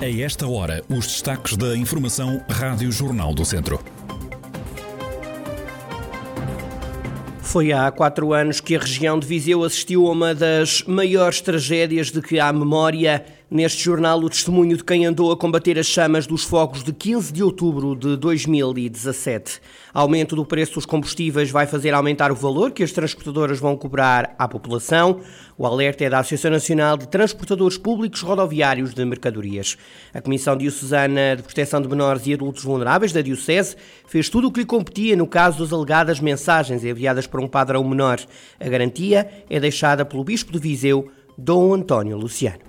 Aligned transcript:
A 0.00 0.08
esta 0.08 0.46
hora, 0.46 0.80
os 0.88 1.08
destaques 1.08 1.56
da 1.56 1.76
Informação 1.76 2.40
Rádio 2.48 2.92
Jornal 2.92 3.34
do 3.34 3.44
Centro. 3.44 3.80
Foi 7.40 7.72
há 7.72 7.90
quatro 7.90 8.32
anos 8.32 8.60
que 8.60 8.76
a 8.76 8.78
região 8.78 9.18
de 9.18 9.26
Viseu 9.26 9.64
assistiu 9.64 10.06
a 10.06 10.12
uma 10.12 10.32
das 10.36 10.84
maiores 10.84 11.40
tragédias 11.40 12.12
de 12.12 12.22
que 12.22 12.38
há 12.38 12.52
memória 12.52 13.24
Neste 13.50 13.82
jornal, 13.82 14.20
o 14.20 14.28
testemunho 14.28 14.76
de 14.76 14.84
quem 14.84 15.06
andou 15.06 15.32
a 15.32 15.36
combater 15.36 15.78
as 15.78 15.86
chamas 15.86 16.26
dos 16.26 16.44
fogos 16.44 16.84
de 16.84 16.92
15 16.92 17.32
de 17.32 17.42
outubro 17.42 17.96
de 17.96 18.14
2017. 18.14 19.58
Aumento 19.94 20.36
do 20.36 20.44
preço 20.44 20.74
dos 20.74 20.84
combustíveis 20.84 21.50
vai 21.50 21.66
fazer 21.66 21.94
aumentar 21.94 22.30
o 22.30 22.34
valor 22.34 22.72
que 22.72 22.82
as 22.82 22.92
transportadoras 22.92 23.58
vão 23.58 23.74
cobrar 23.74 24.34
à 24.38 24.46
população. 24.46 25.20
O 25.56 25.64
alerta 25.64 26.04
é 26.04 26.10
da 26.10 26.18
Associação 26.18 26.50
Nacional 26.50 26.98
de 26.98 27.08
Transportadores 27.08 27.78
Públicos 27.78 28.20
Rodoviários 28.20 28.92
de 28.92 29.02
Mercadorias. 29.06 29.78
A 30.12 30.20
Comissão 30.20 30.54
Diocesana 30.54 31.34
de 31.34 31.42
Proteção 31.42 31.80
de 31.80 31.88
Menores 31.88 32.26
e 32.26 32.34
Adultos 32.34 32.62
Vulneráveis 32.62 33.12
da 33.12 33.22
Diocese 33.22 33.76
fez 34.06 34.28
tudo 34.28 34.48
o 34.48 34.52
que 34.52 34.60
lhe 34.60 34.66
competia 34.66 35.16
no 35.16 35.26
caso 35.26 35.60
das 35.60 35.72
alegadas 35.72 36.20
mensagens 36.20 36.84
enviadas 36.84 37.26
por 37.26 37.40
um 37.40 37.48
padrão 37.48 37.82
menor. 37.82 38.20
A 38.60 38.68
garantia 38.68 39.26
é 39.48 39.58
deixada 39.58 40.04
pelo 40.04 40.22
Bispo 40.22 40.52
de 40.52 40.58
Viseu, 40.58 41.10
Dom 41.38 41.72
António 41.72 42.18
Luciano. 42.18 42.68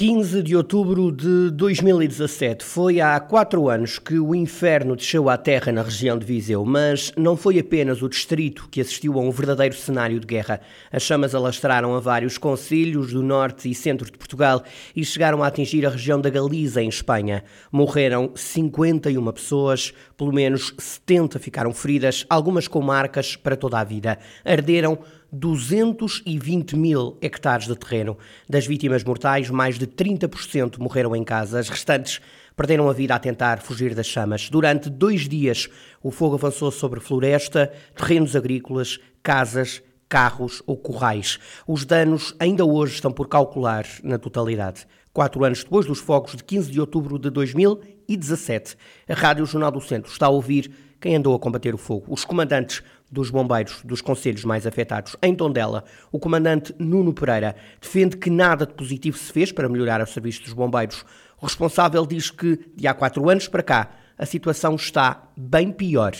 15 0.00 0.42
de 0.42 0.56
outubro 0.56 1.12
de 1.12 1.50
2017. 1.50 2.64
Foi 2.64 3.02
há 3.02 3.20
quatro 3.20 3.68
anos 3.68 3.98
que 3.98 4.18
o 4.18 4.34
inferno 4.34 4.96
desceu 4.96 5.28
à 5.28 5.36
terra 5.36 5.70
na 5.70 5.82
região 5.82 6.16
de 6.16 6.24
Viseu, 6.24 6.64
mas 6.64 7.12
não 7.18 7.36
foi 7.36 7.58
apenas 7.58 8.00
o 8.00 8.08
distrito 8.08 8.66
que 8.70 8.80
assistiu 8.80 9.18
a 9.18 9.20
um 9.20 9.30
verdadeiro 9.30 9.74
cenário 9.74 10.18
de 10.18 10.26
guerra. 10.26 10.62
As 10.90 11.02
chamas 11.02 11.34
alastraram 11.34 11.94
a 11.94 12.00
vários 12.00 12.38
concelhos 12.38 13.12
do 13.12 13.22
norte 13.22 13.70
e 13.70 13.74
centro 13.74 14.10
de 14.10 14.16
Portugal 14.16 14.64
e 14.96 15.04
chegaram 15.04 15.42
a 15.42 15.48
atingir 15.48 15.84
a 15.84 15.90
região 15.90 16.18
da 16.18 16.30
Galiza, 16.30 16.82
em 16.82 16.88
Espanha. 16.88 17.44
Morreram 17.70 18.32
51 18.34 19.32
pessoas, 19.32 19.92
pelo 20.16 20.32
menos 20.32 20.72
70 20.78 21.38
ficaram 21.38 21.74
feridas, 21.74 22.24
algumas 22.30 22.66
com 22.66 22.80
marcas 22.80 23.36
para 23.36 23.54
toda 23.54 23.78
a 23.78 23.84
vida. 23.84 24.18
Arderam 24.46 24.98
220 25.32 26.76
mil 26.76 27.16
hectares 27.20 27.66
de 27.66 27.76
terreno. 27.76 28.16
Das 28.48 28.66
vítimas 28.66 29.04
mortais, 29.04 29.50
mais 29.50 29.78
de 29.78 29.86
30% 29.86 30.78
morreram 30.78 31.14
em 31.14 31.24
casa. 31.24 31.58
As 31.58 31.68
restantes 31.68 32.20
perderam 32.56 32.88
a 32.88 32.92
vida 32.92 33.14
a 33.14 33.18
tentar 33.18 33.60
fugir 33.60 33.94
das 33.94 34.06
chamas. 34.06 34.50
Durante 34.50 34.90
dois 34.90 35.28
dias, 35.28 35.68
o 36.02 36.10
fogo 36.10 36.34
avançou 36.34 36.70
sobre 36.70 37.00
floresta, 37.00 37.72
terrenos 37.96 38.36
agrícolas, 38.36 38.98
casas, 39.22 39.82
carros 40.08 40.62
ou 40.66 40.76
corrais. 40.76 41.38
Os 41.66 41.84
danos 41.84 42.34
ainda 42.38 42.64
hoje 42.64 42.94
estão 42.94 43.12
por 43.12 43.28
calcular 43.28 43.86
na 44.02 44.18
totalidade. 44.18 44.86
Quatro 45.12 45.44
anos 45.44 45.62
depois 45.64 45.86
dos 45.86 46.00
fogos 46.00 46.36
de 46.36 46.44
15 46.44 46.70
de 46.70 46.80
outubro 46.80 47.18
de 47.18 47.30
2017, 47.30 48.76
a 49.08 49.14
Rádio 49.14 49.46
Jornal 49.46 49.70
do 49.70 49.80
Centro 49.80 50.10
está 50.10 50.26
a 50.26 50.30
ouvir 50.30 50.70
quem 51.00 51.16
andou 51.16 51.34
a 51.34 51.38
combater 51.38 51.74
o 51.74 51.78
fogo. 51.78 52.06
Os 52.08 52.24
comandantes 52.24 52.82
dos 53.10 53.30
bombeiros 53.30 53.82
dos 53.82 54.00
conselhos 54.00 54.44
mais 54.44 54.66
afetados. 54.66 55.16
Em 55.22 55.34
Tondela, 55.34 55.84
o 56.12 56.18
comandante 56.18 56.74
Nuno 56.78 57.12
Pereira 57.12 57.56
defende 57.80 58.16
que 58.16 58.30
nada 58.30 58.66
de 58.66 58.74
positivo 58.74 59.16
se 59.16 59.32
fez 59.32 59.50
para 59.50 59.68
melhorar 59.68 60.00
o 60.00 60.06
serviço 60.06 60.42
dos 60.42 60.52
bombeiros. 60.52 61.04
O 61.40 61.46
responsável 61.46 62.06
diz 62.06 62.30
que, 62.30 62.56
de 62.76 62.86
há 62.86 62.94
quatro 62.94 63.28
anos 63.28 63.48
para 63.48 63.62
cá, 63.62 63.90
a 64.18 64.26
situação 64.26 64.74
está 64.74 65.22
bem 65.36 65.72
pior 65.72 66.12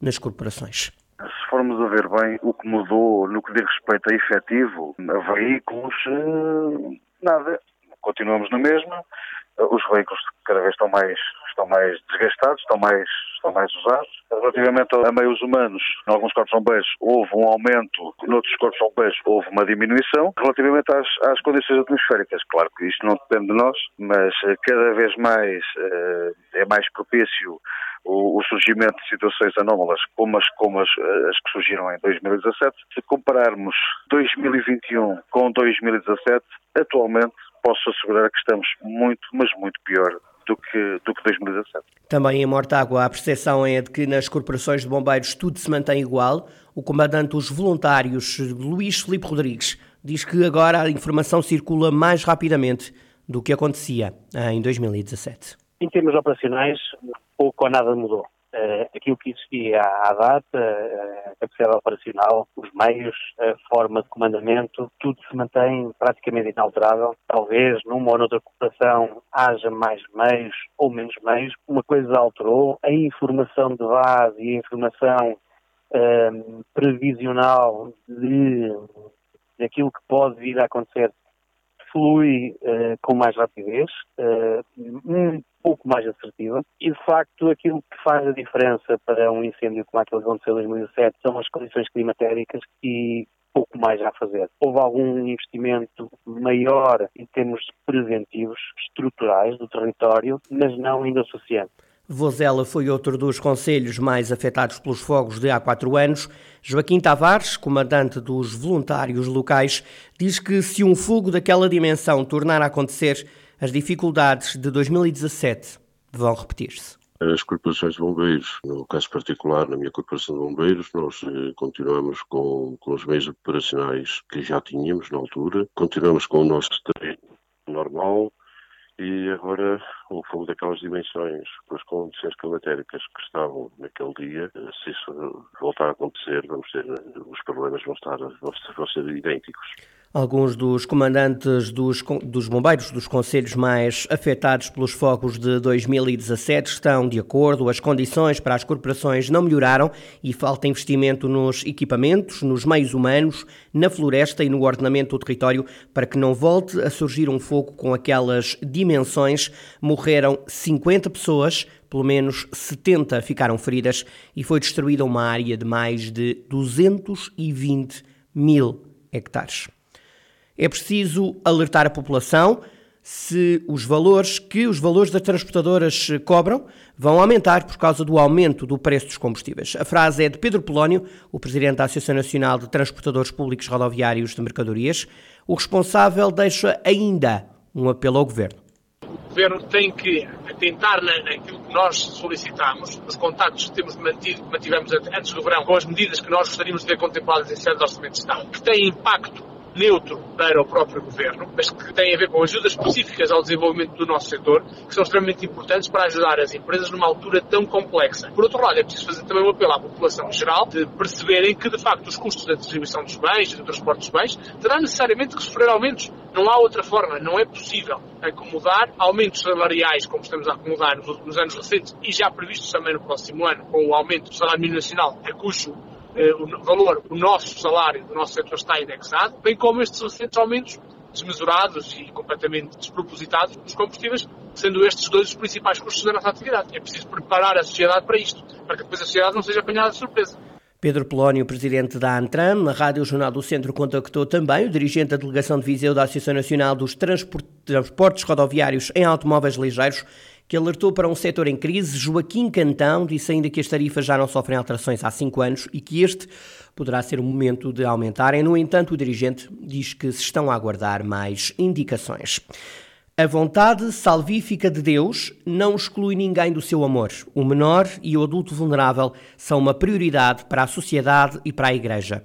nas 0.00 0.18
corporações. 0.18 0.92
Se 1.20 1.50
formos 1.50 1.80
a 1.80 1.88
ver 1.88 2.08
bem 2.08 2.38
o 2.42 2.54
que 2.54 2.68
mudou 2.68 3.28
no 3.28 3.42
que 3.42 3.52
diz 3.52 3.64
respeito 3.64 4.12
a 4.12 4.14
efetivo, 4.14 4.94
a 5.10 5.32
veículos, 5.32 5.94
eh, 6.06 6.98
nada. 7.20 7.60
Continuamos 8.00 8.48
na 8.50 8.58
mesma. 8.58 9.04
Os 9.58 9.82
veículos 9.92 10.20
cada 10.44 10.60
vez 10.60 10.70
estão 10.70 10.88
mais, 10.88 11.18
estão 11.58 11.66
mais 11.66 11.98
desgastados, 12.08 12.60
estão 12.62 12.78
mais 12.78 13.08
estão 13.34 13.52
mais 13.52 13.72
usados. 13.76 14.08
Relativamente 14.30 14.88
a 14.94 15.12
meios 15.12 15.40
humanos, 15.42 15.82
em 16.08 16.12
alguns 16.12 16.32
corpos 16.32 16.52
bombeiros 16.52 16.88
houve 17.00 17.30
um 17.34 17.46
aumento, 17.46 18.14
noutros 18.26 18.54
corpos 18.56 18.78
bombeiros 18.78 19.18
houve 19.24 19.48
uma 19.50 19.64
diminuição. 19.64 20.32
Relativamente 20.38 20.92
às, 20.92 21.06
às, 21.30 21.40
condições 21.42 21.80
atmosféricas, 21.80 22.42
claro 22.50 22.68
que 22.76 22.86
isto 22.86 23.06
não 23.06 23.14
depende 23.14 23.46
de 23.46 23.54
nós, 23.54 23.76
mas 23.98 24.34
eh, 24.44 24.56
cada 24.62 24.92
vez 24.94 25.14
mais 25.16 25.62
uh, 25.76 26.34
é 26.54 26.64
mais 26.66 26.90
propício 26.92 27.60
o, 28.04 28.42
surgimento 28.48 28.96
de 29.02 29.08
situações 29.08 29.52
anómalas 29.58 30.00
como 30.16 30.38
as, 30.38 30.48
como 30.56 30.80
as, 30.80 30.88
as 30.88 31.36
que 31.40 31.50
surgiram 31.52 31.92
em 31.92 31.98
2017. 32.02 32.76
Se 32.94 33.02
compararmos 33.02 33.74
2021 34.10 35.18
com 35.30 35.50
2017, 35.52 36.44
atualmente 36.80 37.34
posso 37.62 37.90
assegurar 37.90 38.30
que 38.30 38.38
estamos 38.38 38.66
muito, 38.82 39.26
mas 39.32 39.50
muito 39.58 39.78
pior 39.84 40.18
que, 40.78 41.00
do 41.04 41.14
que 41.14 41.22
2017. 41.24 41.84
Também 42.08 42.42
em 42.42 42.46
Mortágua, 42.46 43.04
a 43.04 43.10
percepção 43.10 43.66
é 43.66 43.82
de 43.82 43.90
que 43.90 44.06
nas 44.06 44.28
corporações 44.28 44.82
de 44.82 44.88
bombeiros 44.88 45.34
tudo 45.34 45.58
se 45.58 45.70
mantém 45.70 46.00
igual. 46.00 46.48
O 46.74 46.82
comandante 46.82 47.30
dos 47.30 47.50
voluntários, 47.50 48.38
Luís 48.38 49.00
Felipe 49.00 49.26
Rodrigues, 49.26 49.78
diz 50.02 50.24
que 50.24 50.44
agora 50.44 50.82
a 50.82 50.90
informação 50.90 51.42
circula 51.42 51.90
mais 51.90 52.24
rapidamente 52.24 52.94
do 53.28 53.42
que 53.42 53.52
acontecia 53.52 54.14
em 54.52 54.62
2017. 54.62 55.56
Em 55.80 55.88
termos 55.88 56.14
operacionais, 56.14 56.78
pouco 57.36 57.64
ou 57.64 57.70
nada 57.70 57.94
mudou. 57.94 58.26
Uh, 58.54 58.88
aquilo 58.96 59.16
que 59.18 59.30
existia 59.30 59.80
à, 59.80 60.14
data, 60.14 60.58
a 60.58 61.17
capacidade 61.38 61.76
operacional, 61.76 62.48
os 62.56 62.68
meios, 62.74 63.16
a 63.38 63.54
forma 63.74 64.02
de 64.02 64.08
comandamento, 64.08 64.90
tudo 65.00 65.18
se 65.28 65.36
mantém 65.36 65.90
praticamente 65.98 66.50
inalterável. 66.50 67.14
Talvez 67.26 67.80
numa 67.84 68.12
ou 68.12 68.18
noutra 68.18 68.40
cooperação 68.40 69.22
haja 69.32 69.70
mais 69.70 70.02
meios 70.14 70.54
ou 70.76 70.90
menos 70.90 71.14
meios. 71.22 71.54
Uma 71.66 71.82
coisa 71.82 72.12
alterou, 72.18 72.78
a 72.82 72.90
informação 72.90 73.70
de 73.70 73.78
base 73.78 74.42
e 74.42 74.56
a 74.56 74.58
informação 74.58 75.36
uh, 75.92 76.64
previsional 76.74 77.92
de, 78.08 78.72
daquilo 79.58 79.92
que 79.92 80.00
pode 80.08 80.36
vir 80.40 80.60
a 80.60 80.64
acontecer 80.64 81.12
flui 81.90 82.54
com 83.00 83.14
mais 83.14 83.34
rapidez, 83.34 83.90
um 84.76 85.42
pouco 85.62 85.88
mais 85.88 86.06
assertiva 86.06 86.62
e, 86.80 86.90
de 86.90 87.04
facto, 87.04 87.48
aquilo 87.50 87.82
que 87.82 88.02
faz 88.02 88.26
a 88.26 88.32
diferença 88.32 88.98
para 89.04 89.30
um 89.32 89.44
incêndio 89.44 89.84
como 89.86 90.02
aquele 90.02 90.22
que 90.22 90.28
aconteceu 90.28 90.60
em 90.60 90.68
2007 90.68 91.16
são 91.26 91.38
as 91.38 91.48
condições 91.48 91.88
climatéricas 91.90 92.60
e 92.82 93.26
pouco 93.52 93.78
mais 93.78 94.00
a 94.02 94.12
fazer. 94.12 94.48
Houve 94.60 94.78
algum 94.78 95.26
investimento 95.26 96.10
maior 96.24 97.08
em 97.16 97.26
termos 97.26 97.60
preventivos, 97.84 98.58
estruturais 98.86 99.58
do 99.58 99.68
território, 99.68 100.40
mas 100.50 100.76
não 100.78 101.02
ainda 101.02 101.22
o 101.22 101.26
suficiente. 101.26 101.72
Vozela 102.10 102.64
foi 102.64 102.88
outro 102.88 103.18
dos 103.18 103.38
conselhos 103.38 103.98
mais 103.98 104.32
afetados 104.32 104.78
pelos 104.78 105.02
fogos 105.02 105.38
de 105.38 105.50
há 105.50 105.60
quatro 105.60 105.94
anos. 105.94 106.26
Joaquim 106.62 106.98
Tavares, 106.98 107.54
comandante 107.54 108.18
dos 108.18 108.54
voluntários 108.54 109.26
locais, 109.26 109.84
diz 110.18 110.38
que 110.38 110.62
se 110.62 110.82
um 110.82 110.96
fogo 110.96 111.30
daquela 111.30 111.68
dimensão 111.68 112.24
tornar 112.24 112.62
a 112.62 112.66
acontecer, 112.66 113.28
as 113.60 113.72
dificuldades 113.72 114.56
de 114.56 114.70
2017 114.70 115.78
vão 116.12 116.32
repetir-se. 116.34 116.96
As 117.20 117.42
corporações 117.42 117.94
de 117.94 118.00
bombeiros, 118.00 118.60
no 118.64 118.86
caso 118.86 119.10
particular, 119.10 119.68
na 119.68 119.76
minha 119.76 119.90
corporação 119.90 120.36
de 120.36 120.40
bombeiros, 120.40 120.88
nós 120.94 121.20
eh, 121.24 121.52
continuamos 121.56 122.22
com, 122.22 122.76
com 122.78 122.94
os 122.94 123.04
meios 123.04 123.26
operacionais 123.26 124.22
que 124.30 124.40
já 124.42 124.60
tínhamos 124.60 125.10
na 125.10 125.18
altura, 125.18 125.66
continuamos 125.74 126.26
com 126.26 126.42
o 126.42 126.44
nosso 126.44 126.70
treino 126.84 127.18
normal 127.66 128.32
e 129.00 129.30
agora 129.30 129.82
o 130.10 130.22
fogo 130.30 130.46
daquelas 130.46 130.78
dimensões, 130.78 131.48
com 131.66 131.74
as 131.74 131.82
condições 131.82 132.36
climatéricas 132.36 133.02
que 133.16 133.22
estavam 133.22 133.72
naquele 133.78 134.14
dia, 134.14 134.50
eh, 134.54 134.70
se 134.84 134.90
isso 134.90 135.44
voltar 135.60 135.88
a 135.88 135.90
acontecer, 135.90 136.46
vamos 136.46 136.70
ter, 136.70 136.86
eh, 136.86 137.18
os 137.26 137.42
problemas 137.42 137.82
vão, 137.82 137.94
estar, 137.94 138.16
vão 138.16 138.86
ser 138.86 139.08
idênticos. 139.08 139.66
Alguns 140.12 140.56
dos 140.56 140.86
comandantes 140.86 141.70
dos, 141.70 142.02
dos 142.24 142.48
bombeiros 142.48 142.90
dos 142.90 143.06
conselhos 143.06 143.54
mais 143.54 144.06
afetados 144.08 144.70
pelos 144.70 144.90
fogos 144.90 145.38
de 145.38 145.60
2017 145.60 146.70
estão 146.70 147.06
de 147.06 147.20
acordo. 147.20 147.68
As 147.68 147.78
condições 147.78 148.40
para 148.40 148.54
as 148.54 148.64
corporações 148.64 149.28
não 149.28 149.42
melhoraram 149.42 149.90
e 150.24 150.32
falta 150.32 150.66
investimento 150.66 151.28
nos 151.28 151.62
equipamentos, 151.66 152.40
nos 152.40 152.64
meios 152.64 152.94
humanos, 152.94 153.44
na 153.70 153.90
floresta 153.90 154.42
e 154.42 154.48
no 154.48 154.62
ordenamento 154.62 155.10
do 155.10 155.22
território 155.22 155.66
para 155.92 156.06
que 156.06 156.16
não 156.16 156.32
volte 156.32 156.80
a 156.80 156.88
surgir 156.88 157.28
um 157.28 157.38
fogo 157.38 157.72
com 157.72 157.92
aquelas 157.92 158.56
dimensões. 158.62 159.52
Morreram 159.78 160.38
50 160.46 161.10
pessoas, 161.10 161.66
pelo 161.90 162.02
menos 162.02 162.46
70 162.50 163.20
ficaram 163.20 163.58
feridas 163.58 164.06
e 164.34 164.42
foi 164.42 164.58
destruída 164.58 165.04
uma 165.04 165.24
área 165.24 165.54
de 165.54 165.66
mais 165.66 166.10
de 166.10 166.46
220 166.48 168.02
mil 168.34 168.84
hectares. 169.12 169.68
É 170.58 170.68
preciso 170.68 171.36
alertar 171.44 171.86
a 171.86 171.90
população 171.90 172.60
se 173.00 173.64
os 173.66 173.84
valores 173.84 174.38
que 174.38 174.66
os 174.66 174.78
valores 174.78 175.10
das 175.10 175.22
transportadoras 175.22 176.08
cobram 176.24 176.66
vão 176.96 177.20
aumentar 177.20 177.64
por 177.64 177.78
causa 177.78 178.04
do 178.04 178.18
aumento 178.18 178.66
do 178.66 178.76
preço 178.76 179.06
dos 179.06 179.16
combustíveis. 179.16 179.76
A 179.78 179.84
frase 179.84 180.24
é 180.24 180.28
de 180.28 180.36
Pedro 180.36 180.60
Polónio, 180.60 181.06
o 181.32 181.40
presidente 181.40 181.76
da 181.76 181.84
Associação 181.84 182.16
Nacional 182.16 182.58
de 182.58 182.68
Transportadores 182.68 183.30
Públicos 183.30 183.68
Rodoviários 183.68 184.34
de 184.34 184.42
Mercadorias. 184.42 185.06
O 185.46 185.54
responsável 185.54 186.30
deixa 186.30 186.78
ainda 186.84 187.46
um 187.74 187.88
apelo 187.88 188.18
ao 188.18 188.26
governo. 188.26 188.58
O 189.02 189.28
governo 189.28 189.62
tem 189.68 189.90
que 189.92 190.28
tentar 190.58 191.00
naquilo 191.00 191.60
que 191.60 191.72
nós 191.72 191.96
solicitamos, 191.96 192.98
nos 192.98 193.16
contactos 193.16 193.70
que 193.70 193.76
temos 193.76 193.96
mantido, 193.96 194.44
mantivemos 194.50 194.92
antes 194.92 195.32
do 195.32 195.42
verão, 195.42 195.64
com 195.64 195.76
as 195.76 195.86
medidas 195.86 196.20
que 196.20 196.28
nós 196.28 196.48
gostaríamos 196.48 196.82
de 196.82 196.88
ver 196.88 196.98
contempladas 196.98 197.50
em 197.50 197.56
sede 197.56 197.76
de 197.76 197.82
Orçamento 197.84 198.12
de 198.12 198.18
Estado, 198.18 198.50
que 198.50 198.62
têm 198.62 198.88
impacto 198.88 199.57
neutro 199.78 200.18
para 200.36 200.60
o 200.60 200.66
próprio 200.66 201.00
governo, 201.00 201.50
mas 201.56 201.70
que 201.70 201.94
tem 201.94 202.14
a 202.14 202.18
ver 202.18 202.28
com 202.28 202.42
ajudas 202.42 202.72
específicas 202.72 203.30
ao 203.30 203.40
desenvolvimento 203.40 203.94
do 203.96 204.04
nosso 204.04 204.28
setor, 204.28 204.62
que 204.86 204.94
são 204.94 205.02
extremamente 205.02 205.46
importantes 205.46 205.88
para 205.88 206.04
ajudar 206.06 206.40
as 206.40 206.52
empresas 206.52 206.90
numa 206.90 207.06
altura 207.06 207.40
tão 207.40 207.64
complexa. 207.64 208.30
Por 208.32 208.44
outro 208.44 208.60
lado, 208.60 208.78
é 208.78 208.82
preciso 208.82 209.06
fazer 209.06 209.24
também 209.24 209.44
um 209.44 209.50
apelo 209.50 209.72
à 209.72 209.80
população 209.80 210.28
em 210.28 210.32
geral 210.32 210.66
de 210.66 210.84
perceberem 210.86 211.54
que, 211.54 211.70
de 211.70 211.78
facto, 211.78 212.08
os 212.08 212.16
custos 212.16 212.44
da 212.44 212.54
distribuição 212.54 213.02
dos 213.04 213.16
bens 213.16 213.52
e 213.52 213.56
do 213.56 213.64
transporte 213.64 214.00
dos 214.00 214.10
bens 214.10 214.36
terão 214.60 214.80
necessariamente 214.80 215.36
que 215.36 215.42
sofrer 215.42 215.68
aumentos. 215.68 216.12
Não 216.34 216.48
há 216.50 216.58
outra 216.58 216.82
forma, 216.82 217.18
não 217.18 217.38
é 217.38 217.44
possível 217.44 218.00
acomodar 218.20 218.92
aumentos 218.98 219.40
salariais 219.40 220.06
como 220.06 220.22
estamos 220.22 220.48
a 220.48 220.54
acomodar 220.54 220.96
nos, 220.96 221.38
anos 221.38 221.54
recentes 221.54 221.96
e 222.02 222.12
já 222.12 222.30
previstos 222.30 222.70
também 222.70 222.94
no 222.94 223.00
próximo 223.00 223.46
ano, 223.46 223.64
com 223.66 223.86
o 223.86 223.94
aumento 223.94 224.28
do 224.28 224.34
salário 224.34 224.60
mínimo 224.60 224.76
nacional, 224.76 225.18
a 225.24 225.32
cujo 225.32 225.74
o 226.32 226.64
valor, 226.64 227.02
o 227.08 227.16
nosso 227.16 227.58
salário 227.58 228.04
do 228.06 228.14
nosso 228.14 228.34
setor 228.34 228.54
está 228.54 228.80
indexado, 228.80 229.38
bem 229.42 229.56
como 229.56 229.80
estes 229.80 230.02
recentes 230.02 230.36
aumentos 230.36 230.80
desmesurados 231.12 231.94
e 231.98 232.10
completamente 232.12 232.76
despropositados 232.76 233.56
dos 233.56 233.74
combustíveis, 233.74 234.28
sendo 234.54 234.84
estes 234.86 235.08
dois 235.08 235.28
os 235.28 235.34
principais 235.34 235.78
custos 235.78 236.04
da 236.04 236.12
nossa 236.12 236.28
atividade. 236.28 236.76
É 236.76 236.80
preciso 236.80 237.08
preparar 237.08 237.56
a 237.56 237.62
sociedade 237.62 238.04
para 238.06 238.18
isto, 238.18 238.42
para 238.66 238.76
que 238.76 238.82
depois 238.82 239.00
a 239.00 239.04
sociedade 239.04 239.34
não 239.34 239.42
seja 239.42 239.60
apanhada 239.60 239.90
de 239.90 239.96
surpresa. 239.96 240.38
Pedro 240.80 241.04
Polónio, 241.04 241.44
presidente 241.44 241.98
da 241.98 242.16
Antram, 242.16 242.68
a 242.68 242.72
Rádio 242.72 243.04
Jornal 243.04 243.32
do 243.32 243.42
Centro 243.42 243.72
contactou 243.72 244.24
também 244.24 244.66
o 244.66 244.70
dirigente 244.70 245.10
da 245.10 245.16
delegação 245.16 245.58
de 245.58 245.66
Viseu 245.66 245.92
da 245.92 246.04
Associação 246.04 246.34
Nacional 246.34 246.76
dos 246.76 246.94
Transportes 246.94 248.22
Rodoviários 248.22 248.92
em 248.94 249.02
Automóveis 249.02 249.56
Ligeiros 249.56 250.04
que 250.48 250.56
alertou 250.56 250.90
para 250.90 251.06
um 251.06 251.14
setor 251.14 251.46
em 251.46 251.56
crise. 251.56 251.98
Joaquim 251.98 252.50
Cantão 252.50 253.04
disse 253.04 253.30
ainda 253.30 253.50
que 253.50 253.60
as 253.60 253.68
tarifas 253.68 254.06
já 254.06 254.16
não 254.16 254.26
sofrem 254.26 254.56
alterações 254.56 255.04
há 255.04 255.10
cinco 255.10 255.42
anos 255.42 255.68
e 255.72 255.80
que 255.80 256.02
este 256.02 256.26
poderá 256.74 257.02
ser 257.02 257.20
o 257.20 257.22
momento 257.22 257.72
de 257.72 257.84
aumentarem. 257.84 258.42
No 258.42 258.56
entanto, 258.56 258.94
o 258.94 258.96
dirigente 258.96 259.48
diz 259.60 259.92
que 259.92 260.10
se 260.10 260.22
estão 260.22 260.50
a 260.50 260.54
aguardar 260.54 261.04
mais 261.04 261.52
indicações. 261.58 262.40
A 263.16 263.26
vontade 263.26 263.90
salvífica 263.90 264.70
de 264.70 264.80
Deus 264.80 265.32
não 265.44 265.74
exclui 265.74 266.14
ninguém 266.14 266.52
do 266.52 266.62
seu 266.62 266.84
amor. 266.84 267.10
O 267.34 267.44
menor 267.44 267.88
e 268.00 268.16
o 268.16 268.22
adulto 268.22 268.54
vulnerável 268.54 269.12
são 269.36 269.58
uma 269.58 269.74
prioridade 269.74 270.44
para 270.44 270.62
a 270.62 270.68
sociedade 270.68 271.40
e 271.44 271.52
para 271.52 271.68
a 271.68 271.74
Igreja. 271.74 272.24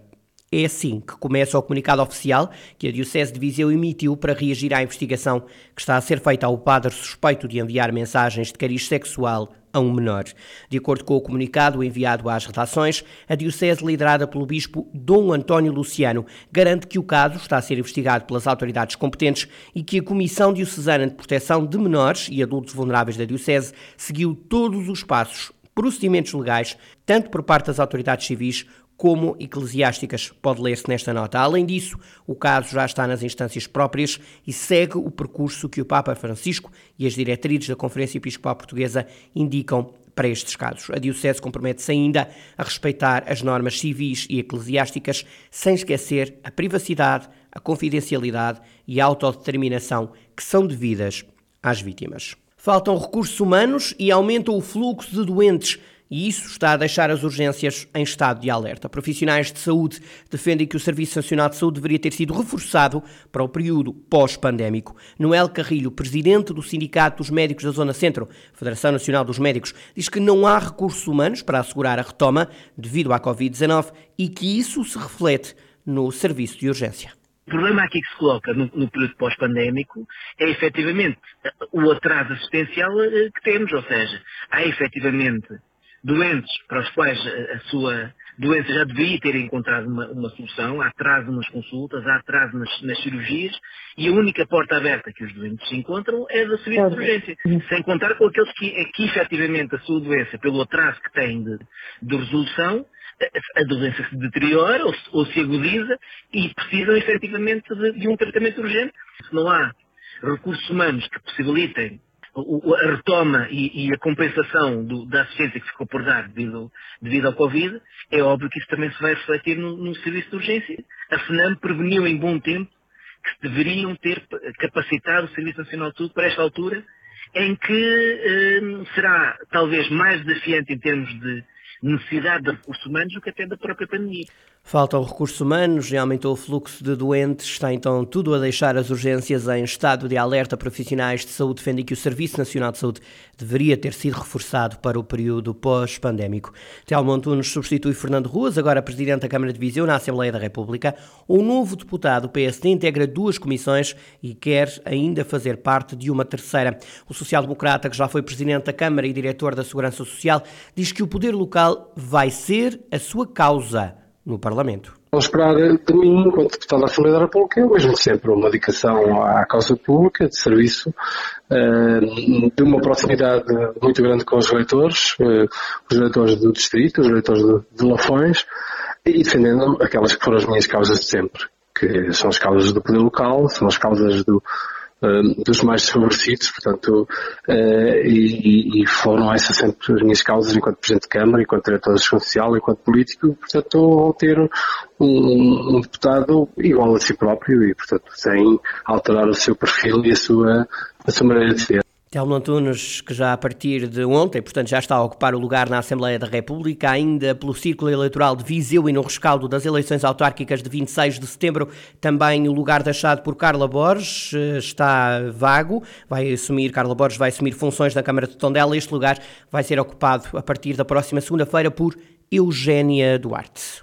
É 0.56 0.66
assim 0.66 1.00
que 1.00 1.18
começa 1.18 1.58
o 1.58 1.64
comunicado 1.64 2.04
oficial 2.04 2.52
que 2.78 2.88
a 2.88 2.92
Diocese 2.92 3.34
de 3.34 3.40
Viseu 3.40 3.72
emitiu 3.72 4.16
para 4.16 4.36
reagir 4.36 4.72
à 4.72 4.84
investigação 4.84 5.40
que 5.76 5.82
está 5.82 5.98
a 5.98 6.02
ser 6.02 6.20
feita 6.20 6.46
ao 6.46 6.56
padre 6.60 6.94
suspeito 6.94 7.48
de 7.48 7.58
enviar 7.58 7.92
mensagens 7.92 8.50
de 8.50 8.54
cariz 8.54 8.88
sexual 8.88 9.52
a 9.74 9.80
um 9.80 9.92
menor. 9.92 10.26
De 10.70 10.78
acordo 10.78 11.06
com 11.06 11.16
o 11.16 11.22
comunicado 11.22 11.84
enviado 11.84 12.30
às 12.30 12.46
redações, 12.46 13.04
a 13.28 13.34
Diocese, 13.34 13.84
liderada 13.84 14.28
pelo 14.28 14.46
Bispo 14.46 14.88
Dom 14.94 15.34
António 15.34 15.74
Luciano, 15.74 16.24
garante 16.52 16.86
que 16.86 17.00
o 17.00 17.04
caso 17.04 17.38
está 17.38 17.58
a 17.58 17.62
ser 17.64 17.80
investigado 17.80 18.26
pelas 18.26 18.46
autoridades 18.46 18.96
competentes 18.96 19.48
e 19.74 19.84
que 19.84 20.02
a 20.02 20.04
Comissão 20.04 20.54
Diocesana 20.54 21.08
de 21.08 21.16
Proteção 21.16 21.66
de 21.66 21.80
Menores 21.80 22.28
e 22.32 22.44
Adultos 22.44 22.76
Vulneráveis 22.76 23.18
da 23.18 23.26
Diocese 23.26 23.74
seguiu 23.98 24.36
todos 24.36 24.88
os 24.88 25.04
passos 25.04 25.52
procedimentos 25.74 26.34
legais, 26.34 26.78
tanto 27.06 27.30
por 27.30 27.44
parte 27.44 27.68
das 27.68 27.80
autoridades 27.80 28.28
civis 28.28 28.66
como 28.96 29.36
eclesiásticas, 29.40 30.32
pode 30.42 30.62
ler-se 30.62 30.88
nesta 30.88 31.14
nota. 31.14 31.40
Além 31.40 31.66
disso, 31.66 31.98
o 32.28 32.36
caso 32.36 32.70
já 32.70 32.86
está 32.86 33.08
nas 33.08 33.24
instâncias 33.24 33.68
próprias 33.68 34.20
e 34.46 34.54
segue 34.54 34.98
o 34.98 35.10
percurso 35.10 35.68
que 35.68 35.82
o 35.82 35.86
Papa 35.86 36.16
Francisco 36.16 36.72
e 36.98 37.08
as 37.08 37.14
diretrizes 37.14 37.68
da 37.68 37.76
Conferência 37.76 38.18
Episcopal 38.18 38.56
Portuguesa 38.56 39.08
indicam 39.36 39.94
para 40.16 40.28
estes 40.28 40.56
casos. 40.56 40.90
A 40.92 41.00
Diocese 41.00 41.42
compromete-se 41.42 41.92
ainda 41.92 42.30
a 42.58 42.64
respeitar 42.64 43.24
as 43.28 43.42
normas 43.42 43.80
civis 43.80 44.28
e 44.30 44.40
eclesiásticas, 44.40 45.26
sem 45.50 45.74
esquecer 45.74 46.40
a 46.44 46.52
privacidade, 46.52 47.28
a 47.52 47.60
confidencialidade 47.60 48.62
e 48.88 49.02
a 49.02 49.06
autodeterminação 49.06 50.12
que 50.36 50.44
são 50.44 50.66
devidas 50.68 51.26
às 51.62 51.82
vítimas. 51.82 52.36
Faltam 52.64 52.98
recursos 52.98 53.38
humanos 53.42 53.94
e 54.00 54.10
aumenta 54.10 54.50
o 54.50 54.62
fluxo 54.62 55.12
de 55.12 55.26
doentes 55.26 55.78
e 56.10 56.30
isso 56.30 56.48
está 56.48 56.72
a 56.72 56.78
deixar 56.78 57.12
as 57.12 57.22
urgências 57.22 57.90
em 57.94 58.04
estado 58.04 58.40
de 58.40 58.50
alerta. 58.50 58.88
Profissionais 58.88 59.52
de 59.52 59.60
saúde 59.60 60.00
defendem 60.32 60.66
que 60.66 60.78
o 60.78 60.80
Serviço 60.80 61.18
Nacional 61.18 61.50
de 61.50 61.58
Saúde 61.58 61.82
deveria 61.82 62.00
ter 62.00 62.14
sido 62.14 62.34
reforçado 62.34 63.04
para 63.34 63.44
o 63.44 63.50
período 63.50 63.92
pós-pandémico. 63.92 64.96
Noel 65.20 65.50
Carrilho, 65.50 65.92
presidente 65.92 66.54
do 66.54 66.64
Sindicato 66.64 67.18
dos 67.18 67.30
Médicos 67.30 67.66
da 67.66 67.72
Zona 67.72 67.92
Centro, 67.92 68.30
Federação 68.54 68.94
Nacional 68.94 69.26
dos 69.26 69.40
Médicos, 69.40 69.76
diz 69.94 70.08
que 70.08 70.22
não 70.22 70.48
há 70.48 70.58
recursos 70.58 71.06
humanos 71.06 71.42
para 71.42 71.60
assegurar 71.60 72.00
a 72.00 72.04
retoma 72.04 72.48
devido 72.78 73.12
à 73.12 73.20
Covid-19 73.20 73.92
e 74.18 74.30
que 74.30 74.58
isso 74.58 74.86
se 74.86 74.98
reflete 74.98 75.54
no 75.86 76.10
serviço 76.14 76.58
de 76.60 76.70
urgência. 76.70 77.23
O 77.48 77.52
problema 77.52 77.84
aqui 77.84 78.02
que 78.02 78.10
se 78.10 78.18
coloca 78.18 78.54
no, 78.54 78.70
no 78.74 78.90
período 78.90 79.16
pós-pandémico 79.18 80.08
é 80.40 80.50
efetivamente 80.50 81.18
o 81.72 81.92
atraso 81.92 82.34
assistencial 82.34 82.92
eh, 83.04 83.30
que 83.34 83.42
temos, 83.44 83.72
ou 83.74 83.84
seja, 83.84 84.22
há 84.50 84.64
efetivamente 84.64 85.48
doentes 86.04 86.52
para 86.68 86.82
os 86.82 86.90
quais 86.90 87.20
a, 87.20 87.60
sua 87.70 88.14
doença 88.38 88.74
já 88.74 88.84
devia 88.84 89.20
ter 89.20 89.36
encontrado 89.36 89.88
uma, 89.88 90.08
uma, 90.08 90.30
solução, 90.32 90.82
há 90.82 90.88
atraso 90.88 91.32
nas 91.32 91.48
consultas, 91.50 92.06
há 92.06 92.16
atraso 92.18 92.58
nas, 92.58 92.82
nas, 92.82 93.02
cirurgias 93.02 93.56
e 93.98 94.08
a 94.08 94.12
única 94.12 94.46
porta 94.48 94.78
aberta 94.78 95.14
que 95.14 95.24
os 95.24 95.34
doentes 95.34 95.68
se 95.70 95.76
encontram 95.76 96.26
é 96.30 96.46
da 96.46 96.58
serviço 96.58 96.90
de 96.90 96.96
urgência. 96.96 97.38
Sem 97.70 97.84
contar 97.84 98.16
com 98.16 98.26
aqueles 98.26 98.52
que, 98.54 98.76
é 98.76 98.86
que 98.86 99.06
efetivamente 99.06 99.76
a 99.76 99.80
sua 99.80 100.02
doença, 100.02 100.38
pelo 100.40 100.62
atraso 100.62 101.00
que 101.02 101.12
têm 101.14 101.44
de, 101.44 101.58
de 102.02 102.16
resolução, 102.18 102.86
a 103.56 103.64
doença 103.64 104.04
se 104.10 104.16
deteriora 104.18 104.86
ou, 104.86 104.96
ou 105.12 105.26
se 105.28 105.40
agudiza 105.40 106.00
e 106.34 106.54
precisam 106.54 106.96
efetivamente 106.98 107.68
de, 107.76 108.00
de 108.00 108.08
um 108.08 108.18
tratamento 108.18 108.62
urgente. 108.62 108.94
Se 109.28 109.34
não 109.34 109.48
há 109.50 109.72
recursos 110.24 110.70
humanos 110.70 111.08
que 111.08 111.20
possibilitem 111.22 112.00
a 112.36 112.92
retoma 112.92 113.48
e, 113.52 113.88
e 113.88 113.94
a 113.94 113.98
compensação 114.00 114.84
do, 114.84 115.06
da 115.06 115.22
assistência 115.22 115.60
que 115.60 115.68
ficou 115.68 115.86
por 115.86 116.04
dar 116.04 116.28
devido, 116.30 116.72
devido 117.02 117.28
ao 117.28 117.34
Covid, 117.34 117.80
é 118.12 118.24
óbvio 118.24 118.50
que 118.50 118.60
isso 118.60 118.68
também 118.70 118.92
se 118.92 119.02
vai 119.02 119.14
refletir 119.14 119.58
no, 119.58 119.78
no 119.78 119.96
serviço 119.98 120.32
de 120.32 120.36
urgência. 120.38 120.84
A 121.12 121.20
FNAM 121.20 121.56
preveniu 121.58 122.08
em 122.08 122.18
bom 122.18 122.40
tempo 122.40 122.72
que 123.24 123.48
deveriam 123.48 123.96
ter 123.98 124.22
capacitado 124.60 125.28
o 125.28 125.30
Serviço 125.30 125.60
Nacional 125.60 125.92
de 125.92 126.10
para 126.10 126.28
esta 126.28 126.42
altura, 126.42 126.84
em 127.36 127.56
que 127.56 127.74
eh, 127.74 128.86
será 128.96 129.38
talvez 129.52 129.90
mais 129.90 130.24
desafiante 130.26 130.74
em 130.74 130.80
termos 130.80 131.10
de 131.20 131.44
necessidade 131.84 132.46
de 132.46 132.52
recursos 132.52 132.86
humanos 132.86 133.14
do 133.14 133.22
que 133.22 133.30
até 133.30 133.46
da 133.46 133.58
própria 133.58 133.88
pandemia. 133.88 134.26
Faltam 134.66 135.04
recursos 135.04 135.40
humanos 135.40 135.92
e 135.92 135.98
aumentou 135.98 136.34
o 136.34 136.36
fluxo 136.36 136.84
de 136.84 136.96
doentes. 136.96 137.46
Está 137.46 137.72
então 137.72 138.04
tudo 138.04 138.34
a 138.34 138.40
deixar 138.40 138.76
as 138.76 138.90
urgências 138.90 139.48
em 139.48 139.64
estado 139.64 140.10
de 140.10 140.18
alerta. 140.18 140.58
Profissionais 140.58 141.24
de 141.24 141.30
saúde 141.30 141.58
defendem 141.58 141.86
que 141.86 141.94
o 141.94 141.98
Serviço 141.98 142.40
Nacional 142.40 142.72
de 142.72 142.80
Saúde 142.80 143.02
deveria 143.38 143.78
ter 143.78 143.94
sido 143.94 144.16
reforçado 144.16 144.80
para 144.80 144.98
o 144.98 145.04
período 145.04 145.54
pós-pandémico. 145.54 146.52
Telmo 146.88 147.12
Antunes 147.12 147.50
substitui 147.50 147.94
Fernando 147.94 148.26
Ruas, 148.26 148.58
agora 148.58 148.82
Presidente 148.82 149.22
da 149.22 149.28
Câmara 149.28 149.54
de 149.54 149.60
Viseu, 149.60 149.86
na 149.86 149.98
Assembleia 149.98 150.32
da 150.32 150.40
República. 150.40 150.96
O 151.28 151.44
novo 151.44 151.76
deputado 151.76 152.28
PSD 152.28 152.70
integra 152.70 153.06
duas 153.06 153.38
comissões 153.38 153.96
e 154.24 154.34
quer 154.34 154.82
ainda 154.86 155.24
fazer 155.24 155.58
parte 155.58 155.96
de 155.96 156.10
uma 156.10 156.26
terceira. 156.26 156.80
O 157.08 157.14
social-democrata, 157.14 157.92
que 157.92 157.98
já 157.98 158.08
foi 158.08 158.24
Presidente 158.24 158.64
da 158.64 158.74
Câmara 158.74 159.06
e 159.06 159.14
Diretor 159.14 159.54
da 159.54 159.64
Segurança 159.64 159.98
Social, 159.98 160.42
diz 160.74 160.92
que 160.92 161.04
o 161.04 161.08
poder 161.08 161.36
local 161.36 161.92
vai 161.96 162.32
ser 162.32 162.80
a 162.90 162.98
sua 162.98 163.28
causa 163.28 164.02
no 164.26 164.40
Parlamento. 164.40 164.94
Vão 165.12 165.20
esperar 165.20 165.54
de 165.54 165.94
mim, 165.94 166.28
enquanto 166.28 166.54
deputado 166.54 166.80
da 166.80 166.86
Assembleia 166.86 167.18
da 167.18 167.26
República, 167.26 167.60
eu 167.60 167.70
mesmo 167.70 167.96
sempre 167.98 168.32
uma 168.32 168.50
dedicação 168.50 169.22
à 169.22 169.46
causa 169.46 169.76
pública, 169.76 170.28
de 170.28 170.40
serviço, 170.40 170.94
de 172.56 172.64
uma 172.64 172.82
proximidade 172.82 173.46
muito 173.82 174.02
grande 174.02 174.26
com 174.26 174.38
os 174.38 174.52
eleitores, 174.52 175.16
os 175.20 175.98
eleitores 175.98 176.38
do 176.38 176.52
distrito, 176.54 177.02
os 177.02 177.08
eleitores 177.08 177.44
de 177.72 177.86
Lafões, 177.86 178.46
e 179.06 179.24
defendendo 179.24 179.78
aquelas 179.82 180.16
que 180.16 180.24
foram 180.24 180.38
as 180.38 180.46
minhas 180.46 180.66
causas 180.66 181.00
de 181.00 181.06
sempre, 181.06 181.44
que 181.78 182.14
são 182.14 182.30
as 182.30 182.40
causas 182.40 182.72
do 182.72 182.82
poder 182.82 183.00
local, 183.00 183.50
são 183.50 183.68
as 183.68 183.78
causas 183.78 184.24
do, 184.24 184.42
dos 185.44 185.62
mais 185.64 185.82
desfavorecidos, 185.82 186.52
portanto, 186.52 187.08
uh, 187.48 188.06
e, 188.06 188.82
e, 188.82 188.88
foram 188.88 189.34
essas 189.34 189.58
sempre 189.58 189.94
as 189.94 190.02
minhas 190.02 190.22
causas 190.22 190.56
enquanto 190.56 190.78
Presidente 190.78 191.04
de 191.04 191.10
Câmara, 191.10 191.44
enquanto 191.44 191.66
Diretor 191.66 192.00
Social, 192.00 192.56
enquanto 192.56 192.80
político, 192.80 193.36
portanto, 193.36 193.78
vou 193.78 194.14
ter 194.14 194.40
um, 194.40 194.50
um, 195.00 195.82
deputado 195.82 196.48
igual 196.58 196.96
a 196.96 197.00
si 197.00 197.14
próprio 197.14 197.64
e, 197.64 197.76
portanto, 197.76 198.06
sem 198.14 198.60
alterar 198.86 199.28
o 199.28 199.34
seu 199.34 199.56
perfil 199.56 200.06
e 200.06 200.12
a 200.12 200.16
sua, 200.16 200.68
a 201.06 201.12
sua 201.12 201.28
maneira 201.28 201.54
de 201.54 201.62
ser. 201.62 201.83
Telmo 202.14 202.36
Antunes, 202.36 203.02
que 203.02 203.12
já 203.12 203.34
a 203.34 203.38
partir 203.38 203.88
de 203.88 204.06
ontem, 204.06 204.40
portanto, 204.40 204.68
já 204.68 204.78
está 204.78 204.98
a 204.98 205.04
ocupar 205.04 205.34
o 205.34 205.40
lugar 205.40 205.68
na 205.68 205.80
Assembleia 205.80 206.20
da 206.20 206.28
República, 206.28 206.92
ainda 206.92 207.34
pelo 207.34 207.56
círculo 207.56 207.90
eleitoral 207.90 208.36
de 208.36 208.44
Viseu 208.44 208.88
e 208.88 208.94
no 208.94 209.02
rescaldo 209.02 209.48
das 209.48 209.66
eleições 209.66 210.04
autárquicas 210.04 210.62
de 210.62 210.70
26 210.70 211.18
de 211.18 211.26
setembro, 211.26 211.70
também 212.00 212.48
o 212.48 212.52
lugar 212.52 212.84
deixado 212.84 213.24
por 213.24 213.36
Carla 213.36 213.68
Borges 213.68 214.32
eh, 214.32 214.60
está 214.60 215.22
vago, 215.32 215.82
vai 216.08 216.32
assumir, 216.32 216.70
Carla 216.70 216.94
Borges 216.94 217.18
vai 217.18 217.30
assumir 217.30 217.54
funções 217.54 217.96
na 217.96 218.04
Câmara 218.04 218.28
de 218.28 218.38
Tondela, 218.38 218.78
este 218.78 218.94
lugar 218.94 219.18
vai 219.52 219.64
ser 219.64 219.80
ocupado 219.80 220.38
a 220.38 220.44
partir 220.44 220.76
da 220.76 220.86
próxima 220.86 221.20
segunda-feira 221.20 221.72
por 221.72 221.98
Eugénia 222.32 223.18
Duarte. 223.18 223.83